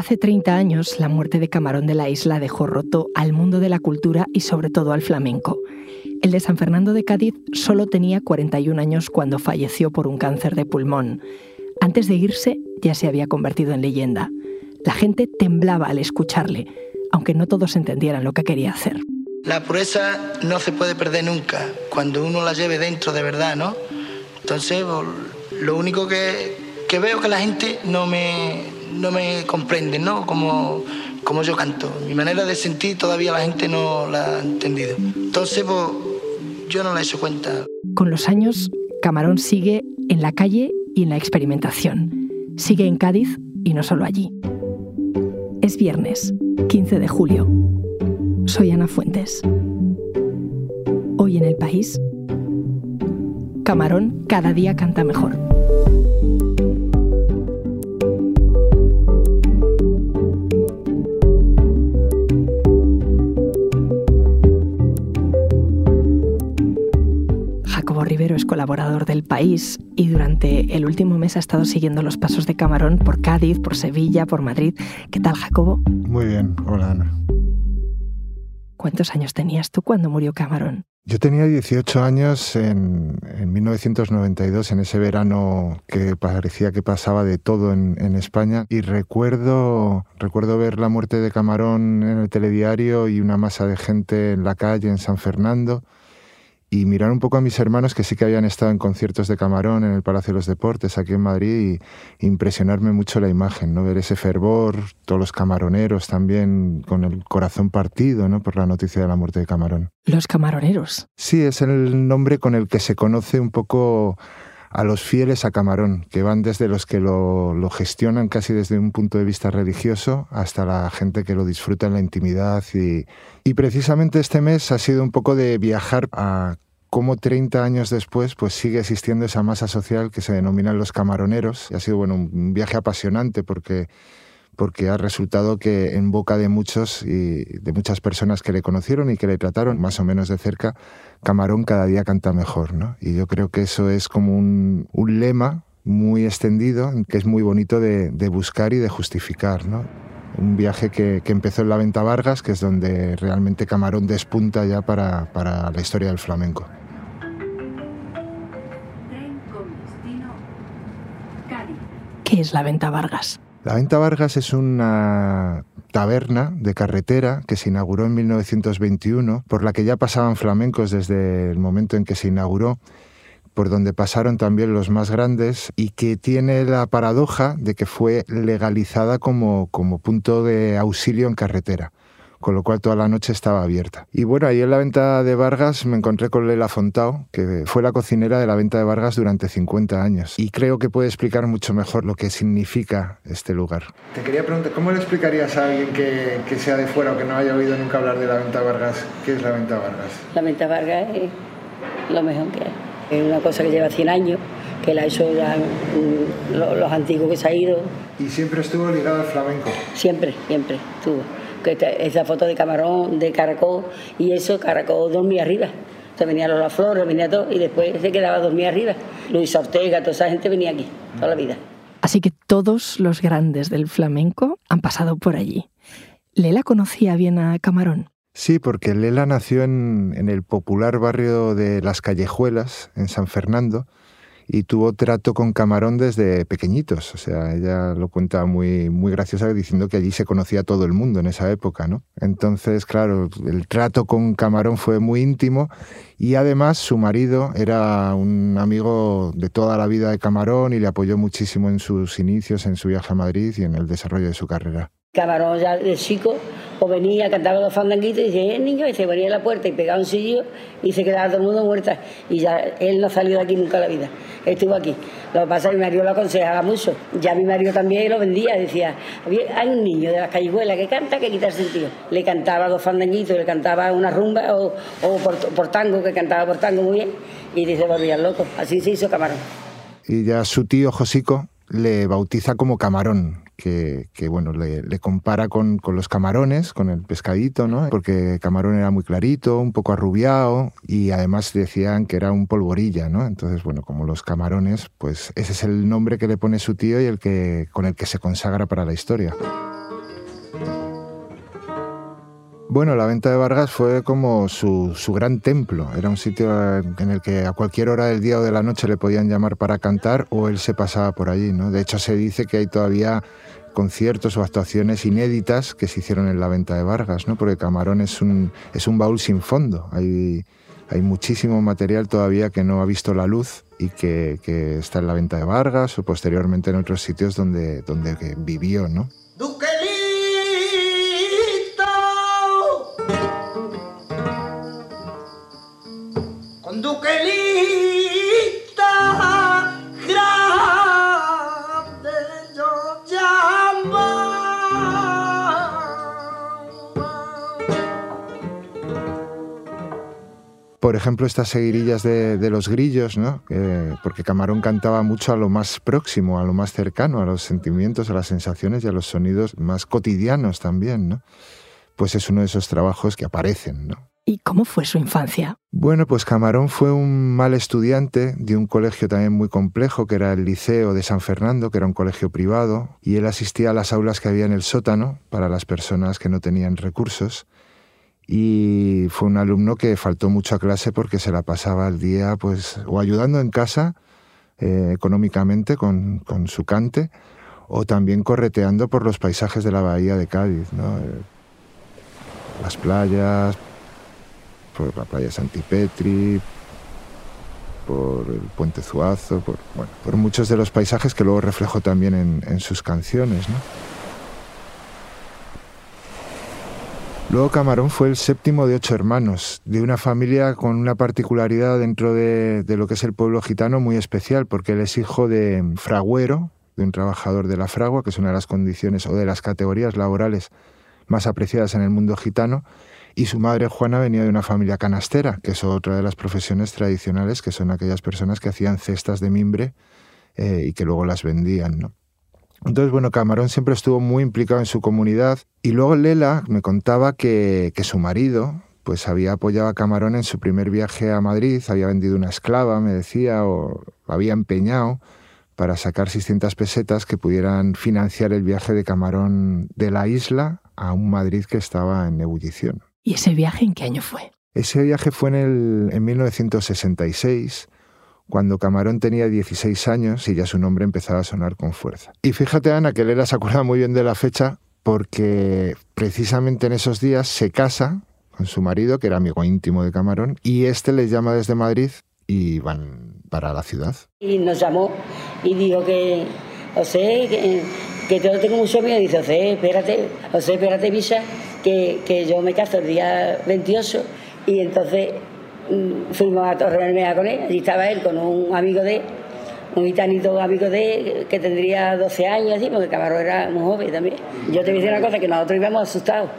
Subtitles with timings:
[0.00, 3.68] Hace 30 años, la muerte de Camarón de la Isla dejó roto al mundo de
[3.68, 5.58] la cultura y sobre todo al flamenco.
[6.22, 10.54] El de San Fernando de Cádiz solo tenía 41 años cuando falleció por un cáncer
[10.54, 11.20] de pulmón.
[11.82, 14.30] Antes de irse, ya se había convertido en leyenda.
[14.86, 16.66] La gente temblaba al escucharle,
[17.12, 18.96] aunque no todos entendieran lo que quería hacer.
[19.44, 23.76] La pureza no se puede perder nunca, cuando uno la lleve dentro de verdad, ¿no?
[24.40, 24.82] Entonces,
[25.60, 26.56] lo único que,
[26.88, 30.26] que veo que la gente no me, no me comprende, ¿no?
[30.26, 30.84] Como,
[31.24, 31.90] como yo canto.
[32.06, 34.96] Mi manera de sentir todavía la gente no la ha entendido.
[34.98, 35.86] Entonces, pues,
[36.68, 37.66] yo no la he hecho cuenta.
[37.94, 38.70] Con los años,
[39.02, 42.30] Camarón sigue en la calle y en la experimentación.
[42.56, 44.30] Sigue en Cádiz y no solo allí.
[45.62, 46.34] Es viernes,
[46.68, 47.48] 15 de julio.
[48.46, 49.40] Soy Ana Fuentes.
[51.16, 52.00] Hoy en el país,
[53.64, 55.38] Camarón cada día canta mejor.
[68.40, 72.56] Es colaborador del país y durante el último mes ha estado siguiendo los pasos de
[72.56, 74.74] Camarón por Cádiz, por Sevilla, por Madrid.
[75.10, 75.76] ¿Qué tal, Jacobo?
[75.90, 77.12] Muy bien, hola Ana.
[78.78, 80.86] ¿Cuántos años tenías tú cuando murió Camarón?
[81.04, 87.74] Yo tenía 18 años en, 1992, en ese verano que parecía que pasaba de todo
[87.74, 88.64] en, en, España.
[88.70, 93.76] Y recuerdo, recuerdo ver la muerte de Camarón en el telediario y una masa de
[93.76, 95.82] gente en la calle en San Fernando
[96.70, 99.36] y mirar un poco a mis hermanos que sí que habían estado en conciertos de
[99.36, 101.80] Camarón en el Palacio de los Deportes aquí en Madrid
[102.20, 103.82] y impresionarme mucho la imagen, ¿no?
[103.82, 108.42] Ver ese fervor, todos los camaroneros también con el corazón partido, ¿no?
[108.42, 109.90] Por la noticia de la muerte de Camarón.
[110.04, 111.08] Los camaroneros.
[111.16, 114.16] Sí, es el nombre con el que se conoce un poco
[114.70, 118.92] a los fieles a Camarón, que van desde los que lo, gestionan casi desde un
[118.92, 122.62] punto de vista religioso hasta la gente que lo disfruta en la intimidad.
[122.72, 123.04] Y,
[123.42, 126.56] y precisamente este mes ha sido un poco de viajar a
[126.88, 131.68] cómo 30 años después pues sigue existiendo esa masa social que se denominan los camaroneros.
[131.70, 133.88] Y ha sido bueno, un viaje apasionante porque
[134.56, 139.10] porque ha resultado que en boca de muchos y de muchas personas que le conocieron
[139.10, 140.74] y que le trataron más o menos de cerca,
[141.22, 142.96] Camarón cada día canta mejor, ¿no?
[143.00, 147.42] Y yo creo que eso es como un, un lema muy extendido, que es muy
[147.42, 149.84] bonito de, de buscar y de justificar, ¿no?
[150.38, 154.64] Un viaje que, que, empezó en la Venta Vargas, que es donde realmente Camarón despunta
[154.64, 156.66] ya para, para la historia del flamenco.
[162.24, 163.40] ¿Qué es la Venta Vargas?
[163.62, 169.74] La Venta Vargas es una taberna de carretera que se inauguró en 1921, por la
[169.74, 172.78] que ya pasaban flamencos desde el momento en que se inauguró,
[173.52, 178.24] por donde pasaron también los más grandes y que tiene la paradoja de que fue
[178.28, 181.92] legalizada como, como punto de auxilio en carretera
[182.40, 184.06] con lo cual toda la noche estaba abierta.
[184.12, 187.82] Y bueno, ahí en la venta de Vargas me encontré con Lela Fontao, que fue
[187.82, 190.38] la cocinera de la venta de Vargas durante 50 años.
[190.38, 193.84] Y creo que puede explicar mucho mejor lo que significa este lugar.
[194.14, 197.24] Te quería preguntar, ¿cómo le explicarías a alguien que, que sea de fuera o que
[197.24, 199.04] no haya oído nunca hablar de la venta de Vargas?
[199.24, 200.12] ¿Qué es la venta de Vargas?
[200.34, 201.30] La venta de Vargas es
[202.12, 202.72] lo mejor que hay.
[203.10, 204.38] Es una cosa que lleva 100 años,
[204.84, 207.78] que la ha hecho ya, mm, los antiguos que se ha ido.
[208.18, 209.68] ¿Y siempre estuvo ligado al flamenco?
[209.94, 211.22] Siempre, siempre estuvo
[211.62, 213.84] que esa foto de camarón, de caracol,
[214.18, 215.68] y eso, caracol dormía arriba.
[216.16, 218.94] Se venía Lola Flores, venía todo, y después se quedaba dormir arriba.
[219.30, 221.56] Luis Ortega, toda esa gente venía aquí, toda la vida.
[222.02, 225.70] Así que todos los grandes del flamenco han pasado por allí.
[226.34, 228.10] ¿Lela conocía bien a Camarón?
[228.32, 233.86] Sí, porque Lela nació en, en el popular barrio de Las Callejuelas, en San Fernando,
[234.52, 237.14] y tuvo trato con Camarón desde pequeñitos.
[237.14, 240.92] O sea, ella lo cuenta muy, muy graciosa diciendo que allí se conocía todo el
[240.92, 242.02] mundo en esa época, ¿no?
[242.16, 245.68] Entonces, claro, el trato con Camarón fue muy íntimo
[246.18, 250.88] y además su marido era un amigo de toda la vida de Camarón y le
[250.88, 254.34] apoyó muchísimo en sus inicios, en su viaje a Madrid y en el desarrollo de
[254.34, 254.90] su carrera.
[255.12, 256.34] Camarón ya de chico
[256.80, 259.68] o venía, cantaba los fandanguitos y decía, eh, niño, y se venía a la puerta
[259.68, 260.42] y pegaba un sillo
[260.82, 261.98] y se quedaba todo el mundo muerta.
[262.30, 264.08] Y ya él no salió de aquí nunca en la vida,
[264.46, 264.96] estuvo aquí.
[265.34, 266.94] Lo que pasa es que mi marido lo aconsejaba mucho.
[267.20, 268.96] Ya mi marido también lo vendía, decía,
[269.54, 271.88] hay un niño de las callejuelas que canta que quita el sentido.
[272.10, 274.72] Le cantaba dos fandanguitos, le cantaba una rumba o,
[275.02, 275.16] o
[275.54, 277.10] por, tango, que cantaba por tango muy bien,
[277.54, 278.46] y dice, volvían loco.
[278.58, 279.36] Así se hizo Camarón.
[280.08, 285.48] Y ya su tío Josico le bautiza como Camarón, que, que bueno, le, le compara
[285.48, 287.88] con, con, los camarones, con el pescadito, ¿no?
[287.90, 293.08] Porque camarón era muy clarito, un poco arrubiado y además decían que era un polvorilla,
[293.08, 293.26] ¿no?
[293.26, 297.00] Entonces, bueno, como los camarones, pues ese es el nombre que le pone su tío
[297.00, 299.34] y el que, con el que se consagra para la historia.
[302.72, 305.90] Bueno, la venta de Vargas fue como su, gran templo.
[305.96, 308.86] Era un sitio en el que a cualquier hora del día o de la noche
[308.86, 311.52] le podían llamar para cantar o él se pasaba por allí.
[311.52, 311.72] ¿no?
[311.72, 313.24] De hecho, se dice que hay todavía
[313.74, 317.34] conciertos o actuaciones inéditas que se hicieron en la venta de Vargas, ¿no?
[317.34, 319.88] porque Camarón es un, es un baúl sin fondo.
[319.90, 320.44] Hay,
[320.90, 325.08] hay muchísimo material todavía que no ha visto la luz y que, que, está en
[325.08, 328.86] la venta de Vargas o posteriormente en otros sitios donde, donde vivió.
[328.86, 329.08] ¿no?
[351.10, 353.42] Ejemplo, estas seguirillas de, los grillos, ¿no?
[354.02, 358.10] porque Camarón cantaba mucho a lo más próximo, a lo más cercano, a los sentimientos,
[358.10, 361.22] a las sensaciones y a los sonidos más cotidianos también, ¿no?
[361.96, 364.08] Pues es uno de esos trabajos que aparecen, ¿no?
[364.24, 365.58] ¿Y cómo fue su infancia?
[365.72, 370.32] Bueno, pues Camarón fue un mal estudiante de un colegio también muy complejo, que era
[370.32, 373.92] el Liceo de San Fernando, que era un colegio privado, y él asistía a las
[373.92, 377.48] aulas que había en el sótano para las personas que no tenían recursos
[378.32, 382.36] y fue un alumno que faltó mucho a clase porque se la pasaba el día
[382.36, 383.96] pues o ayudando en casa
[384.60, 387.10] eh, económicamente con, con, su cante
[387.66, 390.98] o también correteando por los paisajes de la bahía de Cádiz, ¿no?
[390.98, 391.22] Eh,
[392.62, 393.56] las playas,
[394.76, 396.40] por la playa Santipetri,
[397.84, 402.14] por el puente Zuazo, por, bueno, por muchos de los paisajes que luego reflejó también
[402.14, 403.48] en, en sus canciones.
[403.48, 403.56] ¿no?
[407.32, 412.12] Luego Camarón fue el séptimo de ocho hermanos, de una familia con una particularidad dentro
[412.12, 416.50] de, lo que es el pueblo gitano muy especial, porque él es hijo de fraguero,
[416.76, 419.42] de un trabajador de la fragua, que es una de las condiciones o de las
[419.42, 420.48] categorías laborales
[421.06, 422.64] más apreciadas en el mundo gitano,
[423.14, 426.72] y su madre Juana venía de una familia canastera, que es otra de las profesiones
[426.72, 429.74] tradicionales, que son aquellas personas que hacían cestas de mimbre
[430.34, 431.78] eh, y que luego las vendían.
[431.78, 431.92] ¿no?
[432.64, 437.14] Entonces, bueno, Camarón siempre estuvo muy implicado en su comunidad y luego Lela me contaba
[437.14, 441.86] que, su marido pues había apoyado a Camarón en su primer viaje a Madrid, había
[441.86, 445.00] vendido una esclava, me decía, o había empeñado
[445.54, 450.92] para sacar 600 pesetas que pudieran financiar el viaje de Camarón de la isla a
[450.92, 452.82] un Madrid que estaba en ebullición.
[453.02, 454.32] ¿Y ese viaje en qué año fue?
[454.54, 457.68] Ese viaje fue en, el, en 1966
[458.30, 462.12] cuando Camarón tenía 16 años y ya su nombre empezaba a sonar con fuerza.
[462.22, 466.72] Y fíjate, Ana, que Lela se acuerda muy bien de la fecha porque precisamente en
[466.72, 468.00] esos días se casa
[468.30, 471.90] con su marido, que era amigo íntimo de Camarón, y este les llama desde Madrid
[472.26, 473.94] y van para la ciudad.
[474.20, 474.90] Y nos llamó
[475.44, 476.24] y dijo que,
[476.74, 477.62] José, que,
[478.08, 478.98] que lo tengo mucho miedo.
[478.98, 481.18] Dice, José, espérate, José, espérate, Visa,
[481.62, 484.02] que, que yo me caso el día 28
[484.46, 485.39] y entontonces Mm,
[486.12, 486.78] fuimos a Torre
[487.14, 489.02] con él, allí estaba él con un amigo de
[489.74, 493.92] un gitanito amigo de él, que tendría 12 años, así, porque Camarón era muy joven
[493.92, 494.16] también.
[494.50, 496.30] Yo te voy a decir una cosa, que nosotros íbamos asustados.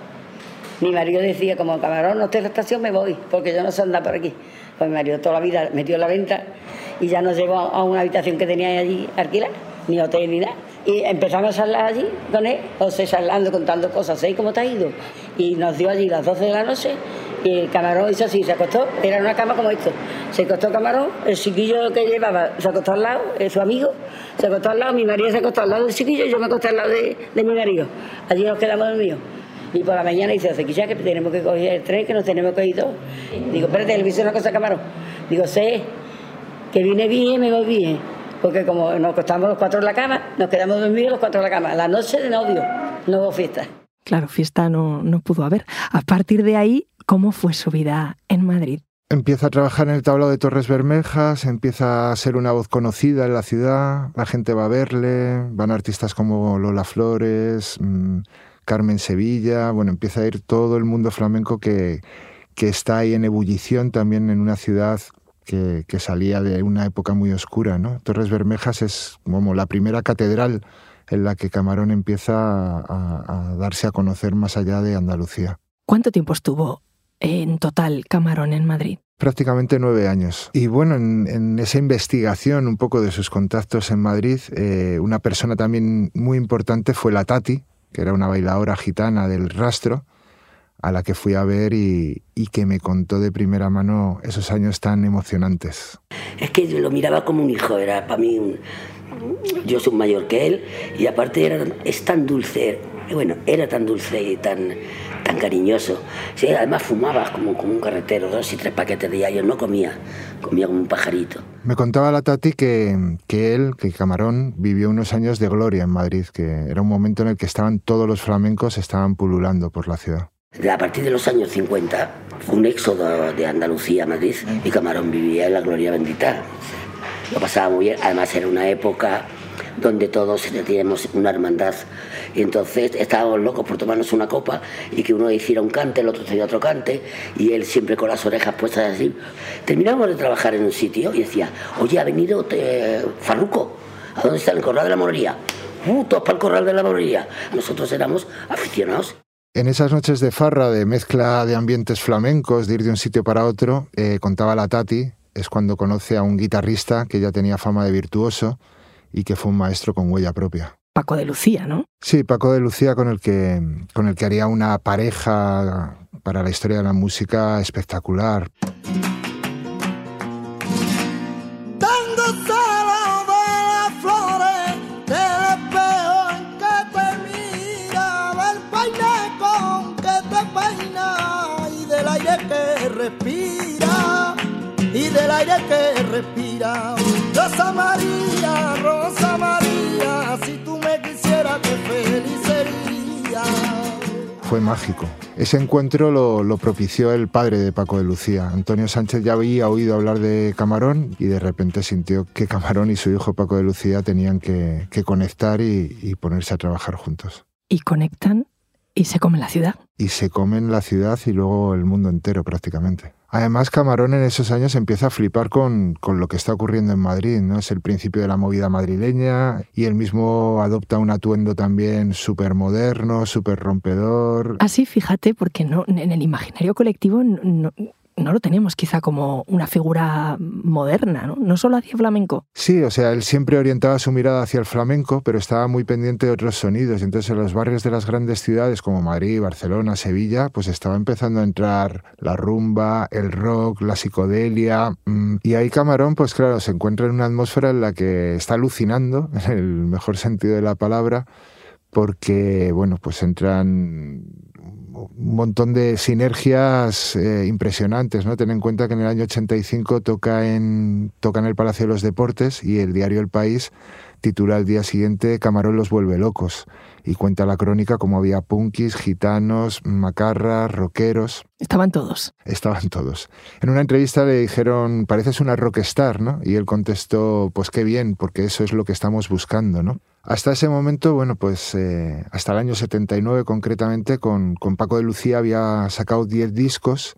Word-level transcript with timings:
Mi 0.82 0.92
marido 0.92 1.22
decía, 1.22 1.56
como 1.56 1.80
Camarón 1.80 2.18
no 2.18 2.26
esté 2.26 2.40
en 2.40 2.46
la 2.46 2.50
estación, 2.50 2.82
me 2.82 2.92
voy, 2.92 3.16
porque 3.30 3.54
yo 3.54 3.64
no 3.64 3.72
sé 3.72 3.84
andar 3.84 4.04
por 4.04 4.16
aquí. 4.16 4.34
Pues 4.78 4.90
mi 4.90 4.96
marido 4.96 5.20
toda 5.20 5.40
la 5.40 5.46
vida 5.46 5.70
metió 5.74 5.98
la 5.98 6.08
venta 6.08 6.44
y 7.00 7.08
ya 7.08 7.22
nos 7.22 7.38
llevó 7.38 7.56
a 7.58 7.84
una 7.84 8.02
habitación 8.02 8.38
que 8.38 8.48
tenía 8.48 8.80
allí 8.80 9.08
alquilada, 9.16 9.54
ni 9.88 10.00
hotel 10.02 10.30
ni 10.30 10.40
nada. 10.40 10.56
Y 10.86 11.02
empezamos 11.02 11.58
a 11.60 11.64
hablar 11.64 11.86
allí 11.86 12.06
con 12.32 12.46
él, 12.46 12.58
o 12.80 12.90
sea, 12.90 13.20
hablando, 13.20 13.52
contando 13.52 13.90
cosas, 13.92 14.20
¿sabes 14.20 14.36
cómo 14.36 14.52
te 14.52 14.62
ha 14.62 14.66
ido? 14.66 14.90
Y 15.38 15.56
nos 15.56 15.78
dio 15.78 15.90
allí 15.90 16.10
las 16.10 16.26
12 16.26 16.46
de 16.46 16.52
la 16.52 16.64
noche 16.64 16.90
y 17.44 17.60
el 17.60 17.70
camarón 17.70 18.12
hizo 18.12 18.26
así, 18.26 18.44
se 18.44 18.52
acostó, 18.52 18.88
era 19.02 19.20
una 19.20 19.36
cama 19.36 19.56
como 19.56 19.70
esto. 19.70 19.92
Se 20.32 20.44
acostó 20.44 20.68
el 20.68 20.74
camarón, 20.74 21.08
el 21.26 21.36
chiquillo 21.36 21.92
que 21.92 22.06
llevaba 22.06 22.52
se 22.58 22.70
acostó 22.70 22.94
al 22.94 23.02
lado, 23.02 23.22
su 23.50 23.60
amigo, 23.60 23.92
se 24.38 24.48
acostó 24.48 24.70
al 24.70 24.80
lado, 24.80 24.94
mi 24.94 25.06
marido 25.06 25.32
se 25.32 25.38
acostó 25.38 25.62
al 25.62 25.70
lado 25.70 25.86
del 25.86 25.94
chiquillo 25.94 26.26
yo 26.26 26.40
me 26.40 26.46
acosté 26.46 26.70
al 26.70 26.78
lado 26.78 26.90
de, 26.90 27.44
mi 27.44 27.54
marido. 27.56 27.88
Allí 28.30 28.44
nos 28.44 28.58
quedamos 28.58 28.88
dormidos. 28.88 29.20
Y 29.74 29.80
por 29.80 29.96
la 29.96 30.04
mañana 30.04 30.34
dice, 30.34 30.54
ya 30.74 30.88
que 30.88 30.96
tenemos 30.96 31.32
que 31.32 31.42
coger 31.42 31.76
el 31.76 31.84
tren, 31.84 32.06
que 32.06 32.14
nos 32.14 32.24
tenemos 32.24 32.54
que 32.54 32.66
ir 32.66 32.76
todos. 32.76 32.94
Digo, 33.52 33.68
espérate, 33.68 33.98
le 33.98 34.08
hice 34.08 34.22
una 34.22 34.34
cosa 34.34 34.52
camarón. 34.52 34.80
Digo, 35.30 35.48
sé 35.48 35.82
que 36.74 36.84
viene 36.84 37.08
bien, 37.08 37.40
me 37.40 37.52
voy 37.52 37.66
bien. 37.66 38.00
Porque 38.42 38.66
como 38.66 38.92
nos 38.94 39.14
acostamos 39.14 39.50
los 39.50 39.58
cuatro 39.58 39.80
en 39.80 39.86
la 39.86 39.94
cama, 39.94 40.34
nos 40.38 40.50
quedamos 40.50 40.80
dormidos 40.80 41.12
los 41.12 41.20
cuatro 41.20 41.40
en 41.40 41.44
la 41.44 41.50
cama. 41.50 41.76
La 41.76 41.88
noche 41.88 42.20
de 42.20 42.30
novio, 42.30 42.62
no 43.08 43.20
hubo 43.20 43.32
fiesta. 43.32 43.66
Claro, 44.04 44.28
fiesta 44.28 44.68
no, 44.68 45.04
no 45.04 45.20
pudo 45.20 45.44
haber. 45.44 45.66
A 45.92 46.02
partir 46.02 46.44
de 46.44 46.58
ahí, 46.58 46.88
¿Cómo 47.12 47.34
fue 47.34 47.54
su 47.54 47.72
vida 47.72 48.16
en 48.30 48.46
Madrid? 48.46 48.84
Empieza 49.10 49.48
a 49.48 49.50
trabajar 49.50 49.90
en 49.90 49.96
el 49.96 50.02
tablado 50.02 50.32
de 50.32 50.38
Torres 50.38 50.70
Bermejas, 50.70 51.44
empieza 51.44 52.10
a 52.10 52.16
ser 52.16 52.38
una 52.38 52.54
voz 52.54 52.70
conocida 52.70 53.26
en 53.26 53.34
la 53.34 53.42
ciudad, 53.42 54.12
la 54.16 54.26
gente 54.26 54.54
va 54.54 54.64
a 54.64 54.70
verle, 54.70 55.46
van 55.52 55.72
artistas 55.72 56.16
como 56.16 56.58
Lola 56.58 56.86
Flores, 56.86 57.76
mm, 57.82 58.20
Carmen 58.64 58.98
Sevilla, 58.98 59.72
bueno, 59.72 59.92
empieza 59.92 60.22
a 60.22 60.28
ir 60.28 60.40
todo 60.40 60.78
el 60.78 60.86
mundo 60.86 61.12
flamenco 61.12 61.60
que, 61.60 62.00
que 62.56 62.70
está 62.70 63.00
ahí 63.00 63.14
en 63.14 63.26
ebullición 63.26 63.92
también 63.92 64.30
en 64.30 64.40
una 64.40 64.56
ciudad 64.56 65.02
que, 65.44 65.84
que, 65.90 66.00
salía 66.00 66.42
de 66.42 66.64
una 66.64 66.86
época 66.86 67.14
muy 67.14 67.34
oscura. 67.34 67.78
¿no? 67.78 68.00
Torres 68.04 68.30
Bermejas 68.30 68.82
es 68.82 69.18
como 69.26 69.54
la 69.54 69.66
primera 69.66 70.02
catedral 70.02 70.66
en 71.10 71.26
la 71.26 71.36
que 71.36 71.50
Camarón 71.50 71.92
empieza 71.92 72.78
a, 72.80 73.24
a 73.28 73.56
darse 73.58 73.88
a 73.88 73.92
conocer 73.92 74.34
más 74.34 74.56
allá 74.56 74.82
de 74.82 74.96
Andalucía. 74.96 75.60
¿Cuánto 75.86 76.10
tiempo 76.10 76.32
estuvo 76.32 76.82
en 77.22 77.58
total 77.60 78.04
Camarón 78.10 78.52
en 78.52 78.66
Madrid? 78.66 79.00
Prácticamente 79.18 79.80
nueve 79.80 80.08
años. 80.08 80.50
Y 80.52 80.68
bueno, 80.68 80.96
en, 80.96 81.60
esa 81.60 81.78
investigación 81.78 82.68
un 82.68 82.78
poco 82.78 83.02
de 83.02 83.12
sus 83.12 83.30
contactos 83.30 83.92
en 83.92 84.00
Madrid, 84.00 84.40
eh, 84.56 84.98
una 85.00 85.20
persona 85.20 85.56
también 85.56 86.12
muy 86.16 86.38
importante 86.38 86.94
fue 86.94 87.12
la 87.12 87.24
Tati, 87.24 87.64
que 87.94 88.02
era 88.02 88.14
una 88.14 88.28
bailadora 88.28 88.76
gitana 88.76 89.28
del 89.28 89.50
rastro, 89.50 90.06
a 90.82 90.92
la 90.92 91.04
que 91.04 91.14
fui 91.14 91.36
a 91.36 91.44
ver 91.44 91.74
y, 91.74 92.24
que 92.52 92.66
me 92.66 92.80
contó 92.80 93.20
de 93.20 93.32
primera 93.32 93.70
mano 93.70 94.20
esos 94.24 94.52
años 94.52 94.80
tan 94.80 95.06
emocionantes. 95.06 96.00
Es 96.40 96.50
que 96.50 96.68
yo 96.68 96.80
lo 96.80 96.90
miraba 96.90 97.24
como 97.24 97.44
un 97.44 97.50
hijo, 97.52 97.78
era 97.78 98.08
para 98.08 98.20
mí 98.20 98.40
un... 98.40 98.60
Yo 99.66 99.80
soy 99.80 99.94
mayor 99.94 100.28
que 100.28 100.48
él 100.48 100.64
y 100.98 101.06
aparte 101.06 101.46
era, 101.46 101.66
es 101.86 102.04
tan 102.04 102.26
dulce, 102.26 102.80
bueno, 103.14 103.36
era 103.46 103.68
tan 103.68 103.86
dulce 103.86 104.22
y 104.22 104.38
tan, 104.38 104.74
tan 105.24 105.38
cariñoso. 105.38 106.02
Sí, 106.36 106.48
además 106.48 106.84
fumaba 106.84 107.32
como, 107.32 107.56
como 107.56 107.74
un 107.74 107.80
carretero, 107.80 108.30
dos 108.30 108.52
y 108.54 108.58
tres 108.58 108.74
paquetes 108.74 109.10
de 109.10 109.18
diarios, 109.18 109.46
no 109.46 109.58
comía, 109.58 109.98
comía 110.42 110.68
como 110.68 110.80
un 110.80 110.88
pajarito. 110.88 111.42
Me 111.64 111.76
contaba 111.76 112.12
la 112.12 112.22
Tati 112.22 112.54
que, 112.54 113.18
que 113.28 113.54
él, 113.56 113.74
que 113.78 113.92
Camarón, 113.92 114.54
vivió 114.58 114.90
unos 114.90 115.14
años 115.14 115.40
de 115.40 115.48
gloria 115.48 115.84
en 115.84 115.90
Madrid, 115.90 116.26
que 116.34 116.66
era 116.70 116.82
un 116.82 116.88
momento 116.88 117.24
en 117.24 117.30
el 117.30 117.38
que 117.38 117.46
estaban 117.46 117.80
todos 117.80 118.08
los 118.08 118.22
flamencos, 118.22 118.78
estaban 118.78 119.16
pululando 119.16 119.70
por 119.70 119.88
la 119.88 119.98
ciudad. 119.98 120.30
A 120.70 120.78
partir 120.78 121.06
de 121.06 121.12
los 121.12 121.28
años 121.30 121.50
50 121.50 122.12
fue 122.46 122.56
un 122.56 122.66
éxodo 122.66 123.32
de 123.32 123.46
Andalucía 123.46 124.04
a 124.04 124.08
Madrid 124.08 124.36
y 124.64 124.70
Camarón 124.70 125.10
vivía 125.10 125.48
en 125.48 125.54
la 125.54 125.62
gloria 125.62 125.92
bendita. 125.92 126.42
Lo 127.32 127.40
pasaba 127.40 127.70
muy 127.70 127.86
bien, 127.86 127.98
además 128.04 128.36
era 128.36 128.48
una 128.48 128.68
época 128.68 129.26
donde 129.78 130.08
todos 130.08 130.44
teníamos 130.44 131.08
una 131.14 131.30
hermandad. 131.30 131.74
Y 132.34 132.42
entonces 132.42 132.92
estábamos 132.96 133.40
locos 133.40 133.66
por 133.66 133.78
tomarnos 133.78 134.14
una 134.14 134.28
copa 134.28 134.62
y 134.92 135.04
que 135.04 135.14
uno 135.14 135.30
hiciera 135.32 135.62
un 135.62 135.70
cante, 135.70 136.02
el 136.02 136.10
otro 136.10 136.24
hiciera 136.24 136.46
otro 136.46 136.60
cante, 136.60 137.02
y 137.38 137.54
él 137.54 137.66
siempre 137.66 137.96
con 137.96 138.10
las 138.10 138.26
orejas 138.26 138.56
puestas 138.56 138.96
así. 138.96 139.16
Terminamos 139.66 140.08
de 140.08 140.16
trabajar 140.16 140.56
en 140.56 140.64
un 140.64 140.72
sitio 140.72 141.14
y 141.14 141.20
decía, 141.20 141.50
oye, 141.80 142.00
ha 142.00 142.04
venido 142.04 142.46
eh, 142.52 143.06
Farruco, 143.20 143.78
¿a 144.16 144.22
dónde 144.22 144.38
está 144.38 144.52
el 144.52 144.62
corral 144.62 144.86
de 144.86 144.90
la 144.90 144.96
morería? 144.96 145.38
Uh, 145.86 146.06
para 146.06 146.34
el 146.34 146.38
corral 146.38 146.66
de 146.66 146.74
la 146.74 146.84
morería. 146.84 147.28
Nosotros 147.54 147.92
éramos 147.92 148.28
aficionados. 148.50 149.16
En 149.54 149.68
esas 149.68 149.92
noches 149.92 150.20
de 150.20 150.32
farra, 150.32 150.70
de 150.70 150.86
mezcla 150.86 151.46
de 151.46 151.56
ambientes 151.56 152.00
flamencos, 152.00 152.68
de 152.68 152.76
ir 152.76 152.84
de 152.84 152.90
un 152.90 152.98
sitio 152.98 153.24
para 153.24 153.46
otro, 153.46 153.88
eh, 153.98 154.18
contaba 154.22 154.56
la 154.56 154.68
Tati, 154.68 155.12
es 155.34 155.50
cuando 155.50 155.76
conoce 155.76 156.18
a 156.18 156.24
un 156.24 156.38
guitarrista 156.38 157.06
que 157.06 157.20
ya 157.20 157.32
tenía 157.32 157.58
fama 157.58 157.84
de 157.84 157.92
virtuoso 157.92 158.60
y 159.12 159.24
que 159.24 159.36
fue 159.36 159.52
un 159.52 159.58
maestro 159.58 159.94
con 159.94 160.12
huella 160.12 160.34
propia. 160.34 160.78
Paco 160.94 161.16
de 161.16 161.26
Lucía, 161.26 161.66
¿no? 161.68 161.86
Sí, 162.02 162.24
Paco 162.24 162.52
de 162.52 162.60
Lucía 162.60 162.96
con 162.96 163.08
el 163.08 163.20
que, 163.20 163.62
con 163.94 164.08
el 164.08 164.16
que 164.16 164.26
haría 164.26 164.48
una 164.48 164.78
pareja 164.78 165.98
para 166.24 166.44
la 166.44 166.50
historia 166.50 166.78
de 166.78 166.84
la 166.84 166.94
música 166.94 167.62
espectacular. 167.62 168.52
respira 183.02 184.36
y 184.94 185.10
del 185.10 185.32
aire 185.32 185.56
que 185.68 186.04
respira. 186.04 186.96
Rosa 187.34 187.72
María, 187.72 188.31
Fue 194.44 194.60
mágico. 194.60 195.06
Ese 195.38 195.56
encuentro 195.56 196.12
lo, 196.12 196.58
propició 196.58 197.14
el 197.14 197.30
padre 197.30 197.58
de 197.58 197.72
Paco 197.72 197.98
de 197.98 198.04
Lucía. 198.04 198.50
Antonio 198.50 198.90
Sánchez 198.90 199.24
ya 199.24 199.32
había 199.32 199.70
oído 199.70 199.96
hablar 199.96 200.20
de 200.20 200.54
Camarón 200.58 201.16
y 201.20 201.26
de 201.26 201.40
repente 201.40 201.84
sintió 201.84 202.28
que 202.34 202.48
Camarón 202.48 202.92
y 202.92 202.98
su 202.98 203.12
hijo 203.12 203.34
Paco 203.34 203.56
de 203.56 203.64
Lucía 203.64 204.02
tenían 204.02 204.42
que, 204.42 204.90
conectar 205.06 205.62
y, 205.62 205.98
y 206.02 206.16
ponerse 206.16 206.54
a 206.54 206.58
trabajar 206.58 206.96
juntos. 206.96 207.46
¿Y 207.70 207.80
conectan 207.80 208.46
y 208.94 209.06
se 209.06 209.20
comen 209.20 209.40
la 209.40 209.50
ciudad. 209.50 209.76
Y 209.98 210.10
se 210.10 210.30
comen 210.30 210.72
la 210.72 210.82
ciudad 210.82 211.20
y 211.26 211.32
luego 211.32 211.74
el 211.74 211.86
mundo 211.86 212.10
entero 212.10 212.44
prácticamente. 212.44 213.14
Además, 213.30 213.70
Camarón 213.70 214.14
en 214.14 214.24
esos 214.24 214.52
años 214.52 214.76
empieza 214.76 215.08
a 215.08 215.10
flipar 215.10 215.48
con, 215.48 215.94
con, 215.94 216.20
lo 216.20 216.28
que 216.28 216.36
está 216.36 216.52
ocurriendo 216.52 216.92
en 216.92 217.00
Madrid, 217.00 217.40
¿no? 217.40 217.60
Es 217.60 217.72
el 217.72 217.80
principio 217.80 218.22
de 218.22 218.28
la 218.28 218.36
movida 218.36 218.68
madrileña 218.68 219.64
y 219.74 219.86
él 219.86 219.96
mismo 219.96 220.62
adopta 220.62 220.98
un 220.98 221.10
atuendo 221.12 221.56
también 221.56 222.14
súper 222.14 222.56
moderno, 222.56 223.26
súper 223.26 223.60
rompedor. 223.60 224.58
Así, 224.60 224.86
fíjate, 224.86 225.34
porque 225.34 225.64
no, 225.64 225.86
en 225.88 226.12
el 226.12 226.22
imaginario 226.22 226.74
colectivo 226.74 227.24
no, 227.24 227.72
no 228.22 228.34
lo 228.34 228.40
tenemos 228.40 228.76
quizá 228.76 229.02
como 229.02 229.44
una 229.48 229.68
figura 229.68 230.38
moderna, 230.40 231.28
¿no? 231.28 231.36
No 231.36 231.58
solo 231.58 231.78
hacia 231.78 231.98
flamenco. 231.98 232.46
Sí, 232.54 232.82
o 232.84 232.92
sea, 232.92 233.12
él 233.12 233.24
siempre 233.24 233.58
orientaba 233.58 234.00
su 234.00 234.12
mirada 234.12 234.44
hacia 234.44 234.60
el 234.60 234.66
flamenco, 234.66 235.22
pero 235.22 235.38
estaba 235.38 235.68
muy 235.68 235.84
pendiente 235.84 236.26
de 236.26 236.32
otros 236.32 236.56
sonidos. 236.56 237.02
Entonces, 237.02 237.30
en 237.32 237.38
los 237.38 237.54
barrios 237.54 237.84
de 237.84 237.92
las 237.92 238.06
grandes 238.06 238.42
ciudades 238.42 238.82
como 238.82 239.02
Madrid, 239.02 239.42
Barcelona, 239.42 239.96
Sevilla, 239.96 240.50
pues 240.50 240.68
estaba 240.68 240.96
empezando 240.96 241.40
a 241.40 241.44
entrar 241.44 242.04
la 242.18 242.36
rumba, 242.36 243.08
el 243.12 243.32
rock, 243.32 243.82
la 243.82 243.96
psicodelia. 243.96 244.96
Mm, 245.06 245.38
y 245.44 245.54
ahí 245.56 245.70
Camarón, 245.70 246.16
pues 246.16 246.34
claro, 246.34 246.60
se 246.60 246.72
encuentra 246.72 247.06
en 247.08 247.14
una 247.14 247.26
atmósfera 247.26 247.70
en 247.70 247.82
la 247.82 247.94
que 247.94 248.36
está 248.36 248.56
alucinando, 248.56 249.30
en 249.46 249.52
el 249.52 249.64
mejor 249.64 250.18
sentido 250.18 250.56
de 250.56 250.62
la 250.62 250.76
palabra, 250.76 251.26
porque, 251.90 252.72
bueno, 252.72 252.98
pues 253.02 253.22
entran 253.24 254.24
un 254.94 255.36
montón 255.36 255.74
de 255.74 255.98
sinergias 255.98 257.16
eh, 257.16 257.46
impresionantes, 257.48 258.26
¿no? 258.26 258.36
Ten 258.36 258.52
en 258.52 258.60
cuenta 258.60 258.88
que 258.88 258.94
en 258.94 259.02
el 259.02 259.08
año 259.08 259.24
85 259.24 260.02
toca 260.02 260.54
en, 260.54 261.12
toca 261.20 261.40
en 261.40 261.46
el 261.46 261.56
Palacio 261.56 261.86
de 261.86 261.94
los 261.94 262.02
Deportes 262.02 262.64
y 262.64 262.80
el 262.80 262.94
diario 262.94 263.20
El 263.20 263.30
País 263.30 263.72
titula 264.22 264.56
al 264.56 264.66
día 264.66 264.84
siguiente 264.84 265.40
Camarón 265.40 265.76
los 265.76 265.90
vuelve 265.90 266.18
locos 266.18 266.66
y 267.04 267.16
cuenta 267.16 267.46
la 267.46 267.58
crónica 267.58 267.98
como 267.98 268.18
había 268.18 268.42
punkis, 268.42 268.96
gitanos, 268.96 269.82
macarras, 269.84 270.72
rockeros. 270.72 271.46
Estaban 271.60 271.92
todos. 271.92 272.34
Estaban 272.46 272.90
todos. 272.90 273.30
En 273.62 273.70
una 273.70 273.82
entrevista 273.82 274.24
le 274.24 274.40
dijeron, 274.40 275.06
pareces 275.08 275.42
una 275.42 275.56
rockstar, 275.56 276.22
¿no? 276.22 276.40
Y 276.44 276.56
él 276.56 276.66
contestó, 276.66 277.52
pues 277.54 277.72
qué 277.72 277.84
bien, 277.84 278.16
porque 278.16 278.46
eso 278.46 278.64
es 278.64 278.74
lo 278.74 278.86
que 278.86 278.92
estamos 278.92 279.30
buscando, 279.30 279.84
¿no? 279.84 280.00
Hasta 280.24 280.52
ese 280.52 280.70
momento, 280.70 281.16
bueno, 281.16 281.36
pues 281.36 281.74
eh, 281.74 282.24
hasta 282.32 282.52
el 282.52 282.60
año 282.60 282.76
79 282.76 283.44
concretamente, 283.44 284.20
con, 284.20 284.54
con 284.56 284.78
Paco 284.78 284.98
de 284.98 285.04
Lucía 285.04 285.40
había 285.40 285.90
sacado 285.90 286.26
10 286.26 286.54
discos. 286.54 287.16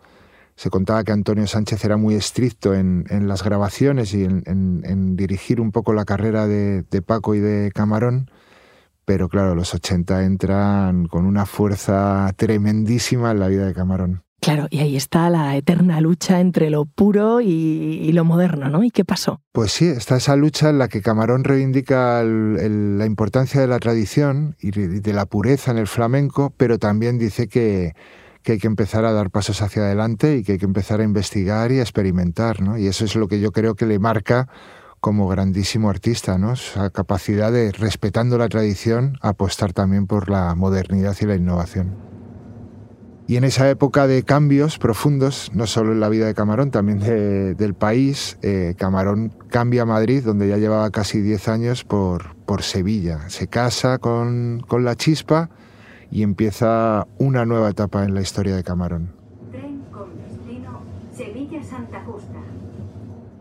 Se 0.56 0.70
contaba 0.70 1.04
que 1.04 1.12
Antonio 1.12 1.48
Sánchez 1.48 1.84
era 1.84 1.98
muy 1.98 2.16
estricto 2.16 2.74
en, 2.74 3.06
en 3.10 3.28
las 3.28 3.44
grabaciones 3.44 4.14
y 4.14 4.24
en, 4.24 4.44
en, 4.46 5.16
dirigir 5.16 5.60
un 5.60 5.72
poco 5.72 5.94
la 5.94 6.06
carrera 6.06 6.48
de, 6.48 6.84
de 6.84 7.02
Paco 7.02 7.36
y 7.36 7.40
de 7.40 7.72
Camarón 7.74 8.30
pero 9.06 9.28
claro, 9.28 9.56
los 9.56 9.74
80 9.74 10.24
entran 10.24 11.08
con 11.08 11.26
una 11.26 11.46
fuerza 11.46 12.32
tremendísima 12.38 13.32
en 13.32 13.40
la 13.40 13.48
vida 13.48 13.66
de 13.66 13.74
Camarón. 13.74 14.24
Claro, 14.40 14.68
y 14.70 14.80
ahí 14.80 14.98
está 14.98 15.30
la 15.30 15.56
eterna 15.56 16.02
lucha 16.02 16.42
entre 16.42 16.70
lo 16.70 16.84
puro 16.84 17.40
y, 17.40 18.12
lo 18.12 18.26
moderno, 18.26 18.68
¿no? 18.70 18.84
¿Y 18.84 18.92
qué 18.92 19.06
pasó? 19.06 19.42
Pues 19.54 19.72
sí, 19.72 19.86
está 19.86 20.18
esa 20.18 20.36
lucha 20.36 20.70
en 20.70 20.80
la 20.80 20.90
que 20.90 21.02
Camarón 21.02 21.46
reivindica 21.46 22.22
la 22.24 23.06
importancia 23.06 23.62
de 23.62 23.68
la 23.68 23.80
tradición 23.80 24.58
y 24.60 24.72
de 24.72 25.14
la 25.14 25.26
pureza 25.26 25.72
en 25.72 25.78
el 25.78 25.88
flamenco, 25.88 26.54
pero 26.58 26.78
también 26.78 27.18
dice 27.18 27.48
que, 27.48 27.94
que 28.44 28.54
hay 28.54 28.58
que 28.60 28.68
empezar 28.68 29.06
a 29.06 29.14
dar 29.14 29.32
pasos 29.32 29.62
hacia 29.62 29.84
adelante 29.84 30.38
y 30.38 30.44
que 30.44 30.54
hay 30.54 30.58
que 30.58 30.66
empezar 30.66 31.00
a 31.00 31.04
investigar 31.04 31.72
y 31.72 31.80
a 31.80 31.82
experimentar, 31.82 32.62
¿no? 32.62 32.78
Y 32.78 32.88
eso 32.88 33.06
es 33.06 33.16
lo 33.16 33.28
que 33.28 33.40
yo 33.40 33.52
creo 33.52 33.76
que 33.76 33.86
le 33.86 34.00
marca 34.00 34.48
como 35.00 35.28
grandísimo 35.28 35.90
artista, 35.90 36.38
¿no? 36.38 36.54
Esa 36.54 36.90
capacidad 36.90 37.52
de, 37.52 37.72
respetando 37.72 38.38
la 38.38 38.50
tradición, 38.50 39.18
apostar 39.22 39.74
también 39.74 40.08
por 40.08 40.30
la 40.30 40.54
modernidad 40.56 41.16
y 41.20 41.26
la 41.26 41.36
innovación. 41.36 41.96
Y 43.26 43.38
en 43.38 43.46
esa 43.46 43.70
época 43.70 44.06
de 44.06 44.24
cambios 44.24 44.78
profundos, 44.78 45.50
no 45.54 45.66
solo 45.66 45.94
en 45.94 46.02
la 46.02 46.10
vida 46.10 46.26
de 46.26 46.34
Camarón, 46.34 46.72
también 46.72 47.00
del 47.00 47.74
país, 47.74 48.38
eh, 48.42 48.76
Camarón 48.78 49.34
cambia 49.50 49.84
a 49.84 49.86
Madrid, 49.86 50.24
donde 50.24 50.50
ya 50.50 50.58
llevaba 50.58 50.90
casi 50.92 51.22
10 51.22 51.48
años, 51.48 51.84
por, 51.86 52.36
por 52.46 52.64
Sevilla. 52.64 53.30
Se 53.30 53.48
casa 53.48 53.98
con, 53.98 54.62
con 54.68 54.84
la 54.84 54.96
chispa 54.96 55.50
y 56.14 56.22
empieza 56.22 57.08
una 57.18 57.44
nueva 57.44 57.72
etapa 57.72 58.04
en 58.04 58.14
la 58.14 58.22
historia 58.22 58.56
de 58.56 58.64
Camarón. 58.64 59.16
Sevilla-Santa 61.12 62.04
Justa. 62.06 62.40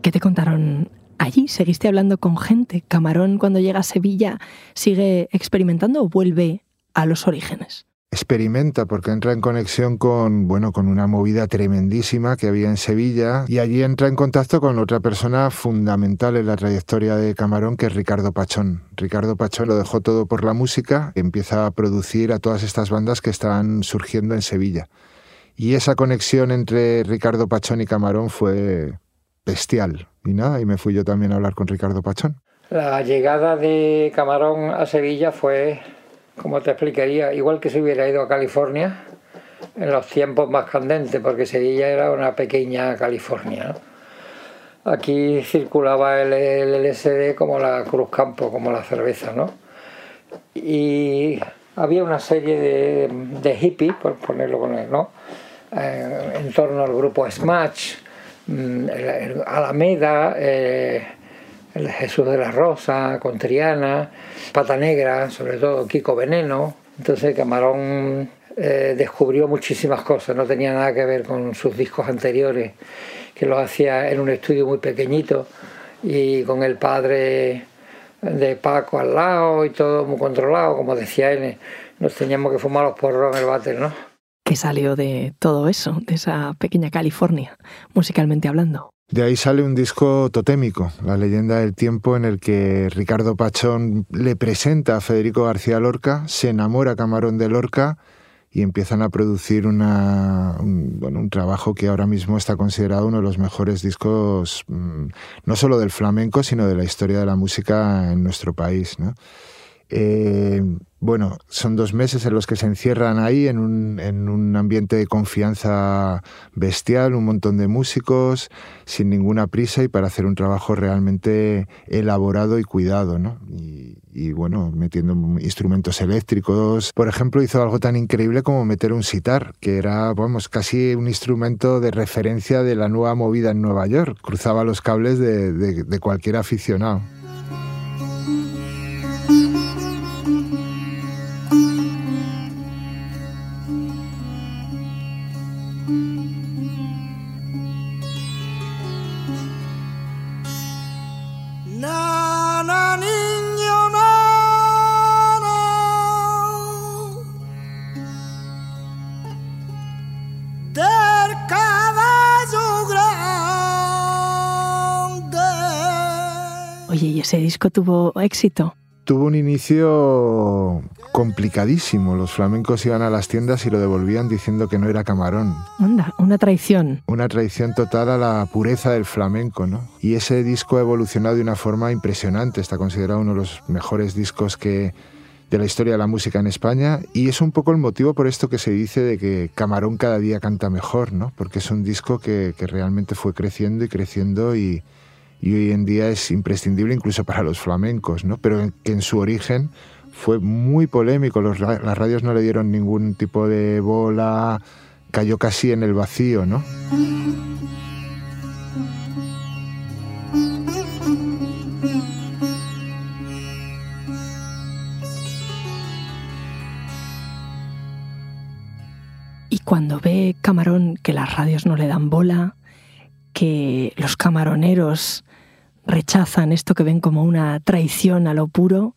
¿Qué 0.01 0.11
te 0.11 0.19
contaron 0.19 0.89
allí? 1.19 1.47
¿Seguiste 1.47 1.87
hablando 1.87 2.17
con 2.17 2.35
gente? 2.35 2.83
¿Camarón 2.87 3.37
cuando 3.37 3.59
llega 3.59 3.79
a 3.79 3.83
Sevilla 3.83 4.39
sigue 4.73 5.29
experimentando 5.31 6.01
o 6.01 6.09
vuelve 6.09 6.63
a 6.95 7.05
los 7.05 7.27
orígenes? 7.27 7.85
Experimenta 8.13 8.85
porque 8.85 9.11
entra 9.11 9.33
en 9.33 9.41
conexión 9.41 9.97
con 9.97 10.47
bueno 10.47 10.71
con 10.71 10.87
una 10.87 11.07
movida 11.07 11.47
tremendísima 11.47 12.37
que 12.37 12.47
había 12.47 12.69
en 12.69 12.77
Sevilla 12.77 13.43
y 13.47 13.59
allí 13.59 13.83
entra 13.83 14.07
en 14.07 14.15
contacto 14.15 14.61
con 14.61 14.79
otra 14.79 15.01
persona 15.01 15.51
fundamental 15.51 16.37
en 16.37 16.47
la 16.47 16.55
trayectoria 16.55 17.17
de 17.17 17.35
Camarón 17.35 17.75
que 17.75 17.87
es 17.87 17.93
Ricardo 17.93 18.31
Pachón. 18.31 18.83
Ricardo 18.95 19.35
Pachón 19.35 19.67
lo 19.67 19.75
dejó 19.75 19.99
todo 19.99 20.25
por 20.25 20.45
la 20.45 20.53
música, 20.53 21.11
empieza 21.15 21.65
a 21.65 21.71
producir 21.71 22.31
a 22.31 22.39
todas 22.39 22.63
estas 22.63 22.89
bandas 22.89 23.19
que 23.19 23.29
están 23.29 23.83
surgiendo 23.83 24.33
en 24.33 24.41
Sevilla. 24.41 24.87
Y 25.55 25.75
esa 25.75 25.95
conexión 25.95 26.51
entre 26.51 27.03
Ricardo 27.03 27.47
Pachón 27.47 27.81
y 27.81 27.85
Camarón 27.85 28.29
fue 28.29 28.93
bestial. 29.45 30.07
Y 30.25 30.33
nada, 30.33 30.61
y 30.61 30.65
me 30.65 30.77
fui 30.77 30.93
yo 30.93 31.03
también 31.03 31.31
a 31.31 31.35
hablar 31.35 31.53
con 31.53 31.67
Ricardo 31.67 32.01
Pachón. 32.01 32.37
La 32.69 33.01
llegada 33.01 33.55
de 33.55 34.11
Camarón 34.15 34.71
a 34.71 34.85
Sevilla 34.85 35.31
fue, 35.31 35.81
como 36.41 36.61
te 36.61 36.71
explicaría, 36.71 37.33
igual 37.33 37.59
que 37.59 37.69
se 37.69 37.81
hubiera 37.81 38.07
ido 38.07 38.21
a 38.21 38.27
California, 38.27 39.05
en 39.75 39.91
los 39.91 40.07
tiempos 40.07 40.49
más 40.49 40.69
candentes, 40.69 41.21
porque 41.21 41.45
Sevilla 41.45 41.87
era 41.87 42.11
una 42.11 42.35
pequeña 42.35 42.95
California. 42.95 43.75
Aquí 44.85 45.41
circulaba 45.43 46.21
el, 46.21 46.31
LSD 46.83 47.35
como 47.35 47.57
la 47.59 47.83
Cruz 47.83 48.09
Campo, 48.09 48.51
como 48.51 48.71
la 48.71 48.83
cerveza, 48.83 49.31
¿no? 49.31 49.51
Y 50.53 51.39
había 51.75 52.03
una 52.03 52.19
serie 52.19 52.59
de, 52.59 53.09
de 53.41 53.55
hippies, 53.55 53.95
por 53.95 54.15
ponerlo 54.15 54.59
con 54.59 54.77
él, 54.77 54.91
¿no? 54.91 55.09
Eh, 55.75 56.33
en 56.35 56.53
torno 56.53 56.83
al 56.83 56.93
grupo 56.93 57.29
Smash, 57.29 57.95
mm, 58.47 58.87
Alameda, 59.45 60.35
eh, 60.37 61.07
el 61.73 61.89
Jesús 61.89 62.25
de 62.25 62.37
la 62.37 62.51
Rosa, 62.51 63.19
Contriana, 63.19 64.11
Pata 64.51 64.77
Negra, 64.77 65.29
sobre 65.29 65.57
todo 65.57 65.87
Kiko 65.87 66.15
Veneno. 66.15 66.75
Entonces 66.97 67.35
Camarón 67.35 68.29
eh, 68.55 68.93
descubrió 68.97 69.47
muchísimas 69.47 70.01
cosas, 70.01 70.35
no 70.35 70.45
tenía 70.45 70.73
nada 70.73 70.93
que 70.93 71.05
ver 71.05 71.23
con 71.23 71.55
sus 71.55 71.75
discos 71.75 72.07
anteriores, 72.07 72.73
que 73.33 73.45
los 73.45 73.59
hacía 73.59 74.11
en 74.11 74.19
un 74.19 74.29
estudio 74.29 74.67
muy 74.67 74.77
pequeñito 74.77 75.47
y 76.03 76.43
con 76.43 76.61
el 76.61 76.77
padre 76.77 77.65
de 78.21 78.55
Paco 78.55 78.99
al 78.99 79.15
lado 79.15 79.65
y 79.65 79.71
todo 79.71 80.05
muy 80.05 80.17
controlado, 80.17 80.77
como 80.77 80.95
decía 80.95 81.31
él, 81.31 81.57
nos 81.99 82.13
teníamos 82.13 82.51
que 82.51 82.59
fumar 82.59 82.83
los 82.83 82.99
porros 82.99 83.35
en 83.35 83.41
el 83.41 83.47
váter, 83.47 83.79
¿no? 83.79 83.91
¿Qué 84.45 84.55
salió 84.55 84.95
de 84.95 85.33
todo 85.39 85.67
eso, 85.67 85.99
de 86.05 86.15
esa 86.15 86.53
pequeña 86.59 86.91
California, 86.91 87.57
musicalmente 87.93 88.47
hablando? 88.47 88.92
De 89.09 89.21
ahí 89.21 89.35
sale 89.35 89.61
un 89.61 89.75
disco 89.75 90.29
totémico, 90.31 90.91
La 91.05 91.17
leyenda 91.17 91.59
del 91.59 91.75
tiempo, 91.75 92.15
en 92.15 92.25
el 92.25 92.39
que 92.39 92.89
Ricardo 92.89 93.35
Pachón 93.35 94.07
le 94.09 94.35
presenta 94.35 94.95
a 94.95 95.01
Federico 95.01 95.43
García 95.43 95.79
Lorca, 95.79 96.23
se 96.27 96.49
enamora 96.49 96.95
Camarón 96.95 97.37
de 97.37 97.49
Lorca 97.49 97.97
y 98.49 98.61
empiezan 98.61 99.01
a 99.01 99.09
producir 99.09 99.67
un, 99.67 99.81
un 99.81 101.29
trabajo 101.29 101.75
que 101.75 101.87
ahora 101.87 102.07
mismo 102.07 102.37
está 102.37 102.55
considerado 102.55 103.07
uno 103.07 103.17
de 103.17 103.23
los 103.23 103.37
mejores 103.37 103.81
discos, 103.81 104.63
mm, 104.67 105.07
no 105.45 105.55
solo 105.55 105.79
del 105.79 105.91
flamenco, 105.91 106.41
sino 106.41 106.67
de 106.67 106.75
la 106.75 106.83
historia 106.83 107.19
de 107.19 107.25
la 107.25 107.35
música 107.35 108.11
en 108.11 108.23
nuestro 108.23 108.53
país. 108.53 108.99
¿no? 108.99 109.15
Eh, 109.89 110.61
bueno, 110.99 111.37
son 111.49 111.75
dos 111.75 111.93
meses 111.93 112.25
en 112.25 112.33
los 112.33 112.47
que 112.47 112.55
se 112.55 112.65
encierran 112.65 113.19
ahí 113.19 113.49
en 113.49 113.59
un, 113.59 113.99
en 113.99 114.29
un, 114.29 114.55
ambiente 114.55 114.95
de 114.95 115.05
confianza 115.05 116.23
bestial, 116.55 117.13
un 117.13 117.25
montón 117.25 117.57
de 117.57 117.67
músicos, 117.67 118.49
sin 118.85 119.09
ninguna 119.09 119.47
prisa 119.47 119.83
y 119.83 119.89
para 119.89 120.07
hacer 120.07 120.25
un 120.25 120.35
trabajo 120.35 120.75
realmente 120.75 121.67
elaborado 121.87 122.57
y 122.57 122.63
cuidado, 122.63 123.19
¿no? 123.19 123.37
Y, 123.49 123.97
y, 124.13 124.31
bueno, 124.31 124.71
metiendo 124.73 125.13
instrumentos 125.41 125.99
eléctricos. 125.99 126.93
Por 126.93 127.09
ejemplo, 127.09 127.43
hizo 127.43 127.61
algo 127.61 127.81
tan 127.81 127.97
increíble 127.97 128.41
como 128.41 128.63
meter 128.63 128.93
un 128.93 129.03
sitar, 129.03 129.55
que 129.59 129.77
era, 129.77 130.13
vamos, 130.13 130.47
casi 130.47 130.95
un 130.95 131.09
instrumento 131.09 131.81
de 131.81 131.91
referencia 131.91 132.63
de 132.63 132.75
la 132.75 132.87
nueva 132.87 133.13
movida 133.13 133.51
en 133.51 133.61
Nueva 133.61 133.87
York. 133.87 134.19
Cruzaba 134.21 134.63
los 134.63 134.79
cables 134.79 135.19
de, 135.19 135.51
de, 135.51 135.83
de 135.83 135.99
cualquier 135.99 136.37
aficionado. 136.37 137.01
Ese 166.93 167.37
disco 167.37 167.69
tuvo 167.69 168.13
éxito? 168.21 168.75
Tuvo 169.03 169.25
un 169.25 169.35
inicio 169.35 170.81
complicadísimo. 171.11 172.15
Los 172.15 172.31
flamencos 172.31 172.85
iban 172.85 173.01
a 173.01 173.09
las 173.09 173.27
tiendas 173.27 173.65
y 173.65 173.69
lo 173.69 173.79
devolvían 173.79 174.29
diciendo 174.29 174.69
que 174.69 174.79
no 174.79 174.89
era 174.89 175.03
camarón. 175.03 175.55
Anda, 175.77 176.13
una 176.17 176.37
traición. 176.37 177.01
Una 177.07 177.27
traición 177.27 177.73
total 177.73 178.09
a 178.09 178.17
la 178.17 178.47
pureza 178.51 178.91
del 178.91 179.03
flamenco, 179.03 179.67
¿no? 179.67 179.89
Y 179.99 180.13
ese 180.13 180.43
disco 180.43 180.77
ha 180.77 180.81
evolucionado 180.81 181.35
de 181.35 181.41
una 181.41 181.57
forma 181.57 181.91
impresionante. 181.91 182.61
Está 182.61 182.77
considerado 182.77 183.19
uno 183.19 183.33
de 183.33 183.39
los 183.39 183.61
mejores 183.67 184.15
discos 184.15 184.55
que 184.55 184.93
de 185.51 185.57
la 185.59 185.65
historia 185.65 185.93
de 185.93 185.99
la 185.99 186.07
música 186.07 186.39
en 186.39 186.47
España 186.47 186.99
y 187.13 187.29
es 187.29 187.39
un 187.39 187.51
poco 187.51 187.71
el 187.71 187.77
motivo 187.77 188.15
por 188.15 188.25
esto 188.25 188.49
que 188.49 188.57
se 188.57 188.71
dice 188.71 189.01
de 189.01 189.19
que 189.19 189.51
Camarón 189.53 189.97
cada 189.97 190.17
día 190.17 190.39
canta 190.39 190.69
mejor, 190.69 191.11
¿no? 191.11 191.31
Porque 191.35 191.59
es 191.59 191.69
un 191.69 191.83
disco 191.83 192.17
que, 192.17 192.55
que 192.57 192.65
realmente 192.65 193.13
fue 193.13 193.33
creciendo 193.33 193.83
y 193.83 193.89
creciendo 193.89 194.55
y, 194.55 194.81
y 195.43 195.53
hoy 195.55 195.71
en 195.73 195.83
día 195.83 196.07
es 196.07 196.31
imprescindible 196.31 196.93
incluso 196.93 197.25
para 197.25 197.43
los 197.43 197.59
flamencos, 197.59 198.23
¿no? 198.23 198.37
pero 198.37 198.71
que 198.81 198.93
en 198.93 199.01
su 199.01 199.19
origen 199.19 199.71
fue 200.13 200.39
muy 200.39 200.87
polémico, 200.87 201.41
las 201.41 201.57
radios 201.97 202.23
no 202.23 202.33
le 202.33 202.41
dieron 202.41 202.71
ningún 202.71 203.15
tipo 203.15 203.49
de 203.49 203.81
bola, 203.81 204.61
cayó 205.11 205.37
casi 205.37 205.73
en 205.73 205.83
el 205.83 205.93
vacío, 205.93 206.45
¿no? 206.45 206.63
Y 219.49 219.59
cuando 219.65 219.99
ve 219.99 220.37
Camarón 220.41 220.97
que 221.03 221.11
las 221.11 221.35
radios 221.35 221.65
no 221.65 221.75
le 221.75 221.87
dan 221.87 222.09
bola, 222.09 222.55
que 223.43 223.91
los 223.97 224.15
camaroneros 224.15 225.25
rechazan 225.85 226.53
esto 226.53 226.75
que 226.75 226.83
ven 226.83 227.01
como 227.01 227.25
una 227.25 227.59
traición 227.59 228.25
a 228.27 228.33
lo 228.33 228.47
puro, 228.47 228.95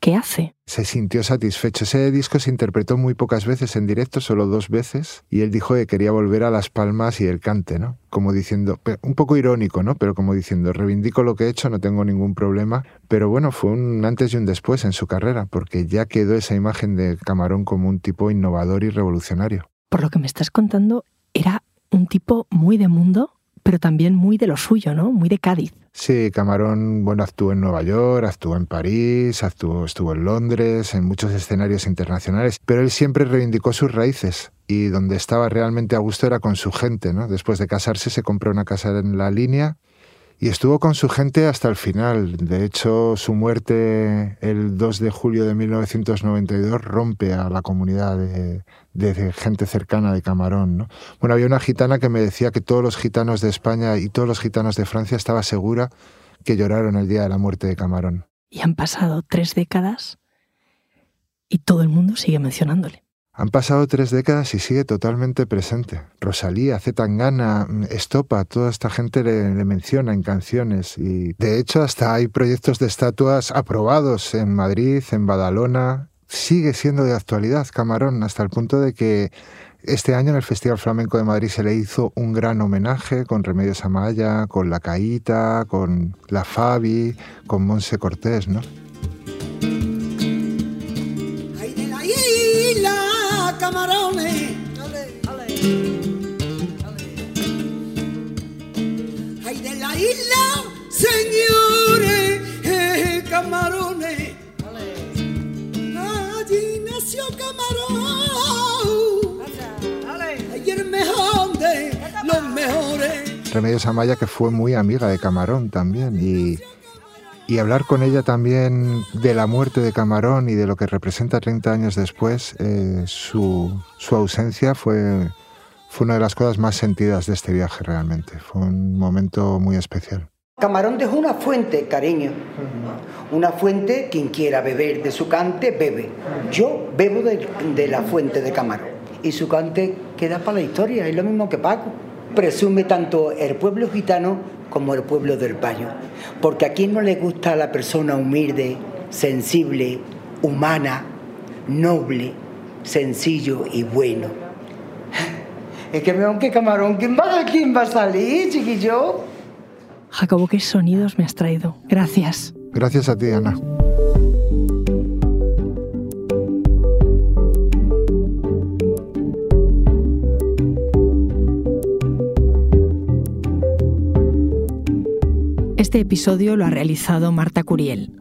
¿qué 0.00 0.16
hace? 0.16 0.56
Se 0.66 0.84
sintió 0.84 1.22
satisfecho. 1.22 1.84
Ese 1.84 2.10
disco 2.10 2.40
se 2.40 2.50
interpretó 2.50 2.96
muy 2.96 3.14
pocas 3.14 3.46
veces 3.46 3.76
en 3.76 3.86
directo, 3.86 4.20
solo 4.20 4.48
dos 4.48 4.70
veces, 4.70 5.22
y 5.30 5.42
él 5.42 5.52
dijo 5.52 5.76
que 5.76 5.86
quería 5.86 6.10
volver 6.10 6.42
a 6.42 6.50
las 6.50 6.68
palmas 6.68 7.20
y 7.20 7.28
el 7.28 7.38
cante, 7.38 7.78
¿no? 7.78 7.96
Como 8.10 8.32
diciendo, 8.32 8.80
un 9.02 9.14
poco 9.14 9.36
irónico, 9.36 9.84
¿no? 9.84 9.94
Pero 9.94 10.16
como 10.16 10.34
diciendo, 10.34 10.72
reivindico 10.72 11.22
lo 11.22 11.36
que 11.36 11.44
he 11.44 11.48
hecho, 11.48 11.70
no 11.70 11.78
tengo 11.78 12.04
ningún 12.04 12.34
problema. 12.34 12.82
Pero 13.06 13.28
bueno, 13.28 13.52
fue 13.52 13.70
un 13.70 14.04
antes 14.04 14.34
y 14.34 14.36
un 14.36 14.46
después 14.46 14.84
en 14.84 14.94
su 14.94 15.06
carrera, 15.06 15.46
porque 15.46 15.86
ya 15.86 16.06
quedó 16.06 16.34
esa 16.34 16.56
imagen 16.56 16.96
de 16.96 17.16
Camarón 17.18 17.64
como 17.64 17.88
un 17.88 18.00
tipo 18.00 18.32
innovador 18.32 18.82
y 18.82 18.90
revolucionario. 18.90 19.70
Por 19.88 20.02
lo 20.02 20.10
que 20.10 20.18
me 20.18 20.26
estás 20.26 20.50
contando, 20.50 21.04
era 21.34 21.62
un 21.92 22.08
tipo 22.08 22.48
muy 22.50 22.78
de 22.78 22.88
mundo, 22.88 23.35
pero 23.66 23.80
también 23.80 24.14
muy 24.14 24.38
de 24.38 24.46
lo 24.46 24.56
suyo, 24.56 24.94
¿no? 24.94 25.10
Muy 25.10 25.28
de 25.28 25.40
Cádiz. 25.40 25.72
Sí, 25.92 26.30
Camarón, 26.32 27.04
bueno, 27.04 27.24
actuó 27.24 27.50
en 27.50 27.60
Nueva 27.60 27.82
York, 27.82 28.24
actuó 28.24 28.56
en 28.56 28.66
París, 28.66 29.42
actuó, 29.42 29.84
estuvo 29.84 30.12
en 30.12 30.24
Londres, 30.24 30.94
en 30.94 31.04
muchos 31.04 31.32
escenarios 31.32 31.88
internacionales, 31.88 32.60
pero 32.64 32.80
él 32.80 32.92
siempre 32.92 33.24
reivindicó 33.24 33.72
sus 33.72 33.90
raíces 33.90 34.52
y 34.68 34.86
donde 34.86 35.16
estaba 35.16 35.48
realmente 35.48 35.96
a 35.96 35.98
gusto 35.98 36.28
era 36.28 36.38
con 36.38 36.54
su 36.54 36.70
gente, 36.70 37.12
¿no? 37.12 37.26
Después 37.26 37.58
de 37.58 37.66
casarse 37.66 38.08
se 38.08 38.22
compró 38.22 38.52
una 38.52 38.64
casa 38.64 38.96
en 39.00 39.18
la 39.18 39.32
línea 39.32 39.78
y 40.38 40.48
estuvo 40.48 40.78
con 40.78 40.94
su 40.94 41.08
gente 41.08 41.46
hasta 41.46 41.68
el 41.68 41.76
final. 41.76 42.36
De 42.36 42.64
hecho, 42.64 43.16
su 43.16 43.34
muerte 43.34 44.36
el 44.40 44.76
2 44.76 44.98
de 44.98 45.10
julio 45.10 45.44
de 45.46 45.54
1992 45.54 46.82
rompe 46.82 47.32
a 47.32 47.48
la 47.48 47.62
comunidad 47.62 48.18
de, 48.18 49.32
gente 49.32 49.66
cercana 49.66 50.12
de 50.12 50.22
Camarón. 50.22 50.76
¿no? 50.76 50.88
Bueno, 51.20 51.34
había 51.34 51.46
una 51.46 51.60
gitana 51.60 51.98
que 51.98 52.08
me 52.08 52.20
decía 52.20 52.50
que 52.50 52.60
todos 52.60 52.82
los 52.82 52.96
gitanos 52.96 53.40
de 53.40 53.48
España 53.48 53.96
y 53.96 54.08
todos 54.08 54.28
los 54.28 54.40
gitanos 54.40 54.76
de 54.76 54.84
Francia 54.84 55.16
estaba 55.16 55.42
segura 55.42 55.90
que 56.44 56.56
lloraron 56.56 56.96
el 56.96 57.08
día 57.08 57.22
de 57.22 57.28
la 57.28 57.38
muerte 57.38 57.66
de 57.66 57.76
Camarón. 57.76 58.26
Y 58.50 58.60
han 58.60 58.74
pasado 58.74 59.22
tres 59.22 59.54
décadas 59.54 60.18
y 61.48 61.58
todo 61.58 61.82
el 61.82 61.88
mundo 61.88 62.16
sigue 62.16 62.38
mencionándole. 62.38 63.05
Han 63.38 63.50
pasado 63.50 63.86
tres 63.86 64.10
décadas 64.10 64.54
y 64.54 64.58
sigue 64.58 64.86
totalmente 64.86 65.46
presente. 65.46 66.00
Rosalía, 66.22 66.80
Zetangana, 66.80 67.68
Estopa, 67.90 68.46
toda 68.46 68.70
esta 68.70 68.88
gente 68.88 69.22
le, 69.22 69.50
menciona 69.66 70.14
en 70.14 70.22
canciones 70.22 70.96
y 70.96 71.34
de 71.34 71.58
hecho 71.58 71.82
hasta 71.82 72.14
hay 72.14 72.28
proyectos 72.28 72.78
de 72.78 72.86
estatuas 72.86 73.50
aprobados 73.50 74.34
en 74.34 74.54
Madrid, 74.54 75.04
en 75.10 75.26
Badalona. 75.26 76.08
Sigue 76.28 76.72
siendo 76.72 77.04
de 77.04 77.12
actualidad 77.12 77.66
Camarón 77.70 78.22
hasta 78.22 78.42
el 78.42 78.48
punto 78.48 78.80
de 78.80 78.94
que 78.94 79.30
este 79.82 80.14
año 80.14 80.30
en 80.30 80.36
el 80.36 80.42
Festival 80.42 80.78
Flamenco 80.78 81.18
de 81.18 81.24
Madrid 81.24 81.48
se 81.48 81.62
le 81.62 81.74
hizo 81.74 82.12
un 82.16 82.32
gran 82.32 82.62
homenaje 82.62 83.26
con 83.26 83.44
Remedios 83.44 83.84
Amaya, 83.84 84.46
con 84.46 84.70
La 84.70 84.80
Caíta, 84.80 85.66
con 85.68 86.16
La 86.28 86.44
Fabi, 86.44 87.14
con 87.46 87.66
Monse 87.66 87.98
Cortés, 87.98 88.48
¿no? 88.48 88.62
camarones. 93.66 94.54
Ale, 94.84 95.02
ale, 95.26 95.46
ale. 96.86 97.04
Ay, 99.44 99.56
de 99.60 99.74
la 99.76 99.90
isla, 99.96 100.44
señores, 100.90 102.42
camarones. 103.28 104.36
Allí 106.38 106.64
nació 106.88 107.24
camarón. 107.42 107.94
Ay, 110.52 110.70
el 110.70 110.84
mejor 110.88 111.58
de 111.58 111.98
los 112.24 112.42
mejores. 112.42 113.52
Remedios 113.52 113.86
Amaya 113.86 114.14
que 114.16 114.26
fue 114.28 114.50
muy 114.50 114.74
amiga 114.74 115.08
de 115.08 115.18
Camarón 115.18 115.70
también 115.70 116.16
y 116.20 116.58
y 117.46 117.58
hablar 117.58 117.84
con 117.84 118.02
ella 118.02 118.22
también 118.22 119.02
de 119.14 119.34
la 119.34 119.46
muerte 119.46 119.80
de 119.80 119.92
Camarón 119.92 120.48
y 120.48 120.54
de 120.54 120.66
lo 120.66 120.76
que 120.76 120.86
representa 120.86 121.40
30 121.40 121.72
años 121.72 121.94
después, 121.94 122.56
eh, 122.58 123.04
su, 123.06 123.72
su, 123.98 124.16
ausencia 124.16 124.74
fue, 124.74 125.28
fue 125.88 126.06
una 126.06 126.14
de 126.14 126.20
las 126.20 126.34
cosas 126.34 126.58
más 126.58 126.76
sentidas 126.76 127.26
de 127.26 127.34
este 127.34 127.52
viaje 127.52 127.84
realmente. 127.84 128.38
Fue 128.38 128.62
un 128.62 128.98
momento 128.98 129.60
muy 129.60 129.76
especial. 129.76 130.28
Camarón 130.58 130.98
dejó 130.98 131.16
una 131.18 131.34
fuente, 131.34 131.86
cariño. 131.86 132.32
Una 133.30 133.52
fuente, 133.52 134.08
quien 134.10 134.28
quiera 134.28 134.62
beber 134.62 135.02
de 135.02 135.10
su 135.10 135.28
cante, 135.28 135.70
bebe. 135.70 136.08
Yo 136.50 136.90
bebo 136.96 137.20
de, 137.22 137.46
de 137.74 137.88
la 137.88 138.02
fuente 138.02 138.40
de 138.40 138.52
Camarón. 138.52 138.88
Y 139.22 139.32
su 139.32 139.48
cante 139.48 139.94
queda 140.16 140.38
para 140.38 140.54
la 140.54 140.60
historia, 140.62 141.06
es 141.06 141.14
lo 141.14 141.22
mismo 141.22 141.48
que 141.48 141.58
Paco. 141.58 141.92
Presume 142.34 142.84
tanto 142.84 143.32
el 143.32 143.56
pueblo 143.56 143.88
gitano 143.90 144.55
como 144.76 144.92
el 144.92 145.04
pueblo 145.04 145.38
del 145.38 145.56
Payo. 145.56 145.88
Porque 146.42 146.66
a 146.66 146.74
quien 146.74 146.92
no 146.92 147.00
le 147.00 147.14
gusta 147.14 147.56
la 147.56 147.72
persona 147.72 148.14
humilde, 148.14 148.76
sensible, 149.08 150.00
humana, 150.42 151.02
noble, 151.66 152.34
sencillo 152.82 153.64
y 153.72 153.84
bueno. 153.84 154.28
Es 155.94 156.02
que 156.02 156.12
veo 156.12 156.38
que 156.38 156.50
camarón, 156.50 156.96
¿quién 156.96 157.16
va, 157.16 157.42
¿quién 157.50 157.74
va 157.74 157.82
a 157.82 157.86
salir, 157.86 158.50
chiquillo? 158.50 159.20
Jacobo, 160.10 160.46
qué 160.46 160.60
sonidos 160.60 161.16
me 161.16 161.24
has 161.24 161.34
traído. 161.34 161.78
Gracias. 161.88 162.52
Gracias 162.72 163.08
a 163.08 163.16
ti, 163.16 163.30
Ana. 163.30 163.54
Este 175.96 176.02
episodio 176.02 176.56
lo 176.56 176.66
ha 176.66 176.68
realizado 176.68 177.32
Marta 177.32 177.64
Curiel. 177.64 178.12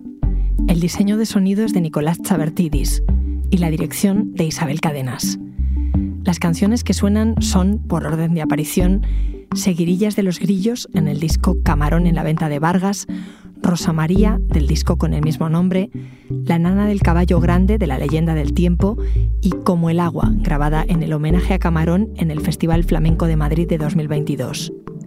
El 0.69 0.79
diseño 0.79 1.17
de 1.17 1.25
sonido 1.25 1.65
es 1.65 1.73
de 1.73 1.81
Nicolás 1.81 2.21
Chabertidis 2.21 3.03
y 3.51 3.57
la 3.57 3.69
dirección 3.69 4.33
de 4.33 4.45
Isabel 4.45 4.79
Cadenas. 4.79 5.39
Las 6.23 6.39
canciones 6.39 6.85
que 6.85 6.93
suenan 6.93 7.35
son, 7.41 7.79
por 7.79 8.05
orden 8.05 8.33
de 8.33 8.41
aparición, 8.41 9.05
Seguirillas 9.53 10.15
de 10.15 10.23
los 10.23 10.39
Grillos 10.39 10.87
en 10.93 11.09
el 11.09 11.19
disco 11.19 11.57
Camarón 11.65 12.07
en 12.07 12.15
la 12.15 12.23
venta 12.23 12.47
de 12.47 12.59
Vargas, 12.59 13.07
Rosa 13.61 13.91
María 13.91 14.39
del 14.41 14.67
disco 14.67 14.97
con 14.97 15.13
el 15.13 15.21
mismo 15.21 15.49
nombre, 15.49 15.89
La 16.29 16.57
Nana 16.57 16.87
del 16.87 17.01
Caballo 17.01 17.41
Grande 17.41 17.77
de 17.77 17.87
la 17.87 17.97
Leyenda 17.97 18.35
del 18.35 18.53
Tiempo 18.53 18.97
y 19.41 19.49
Como 19.49 19.89
el 19.89 19.99
Agua, 19.99 20.31
grabada 20.33 20.85
en 20.87 21.03
el 21.03 21.11
homenaje 21.11 21.53
a 21.53 21.59
Camarón 21.59 22.13
en 22.15 22.31
el 22.31 22.39
Festival 22.39 22.85
Flamenco 22.85 23.27
de 23.27 23.35
Madrid 23.35 23.67
de 23.67 23.77
2022. 23.79 24.71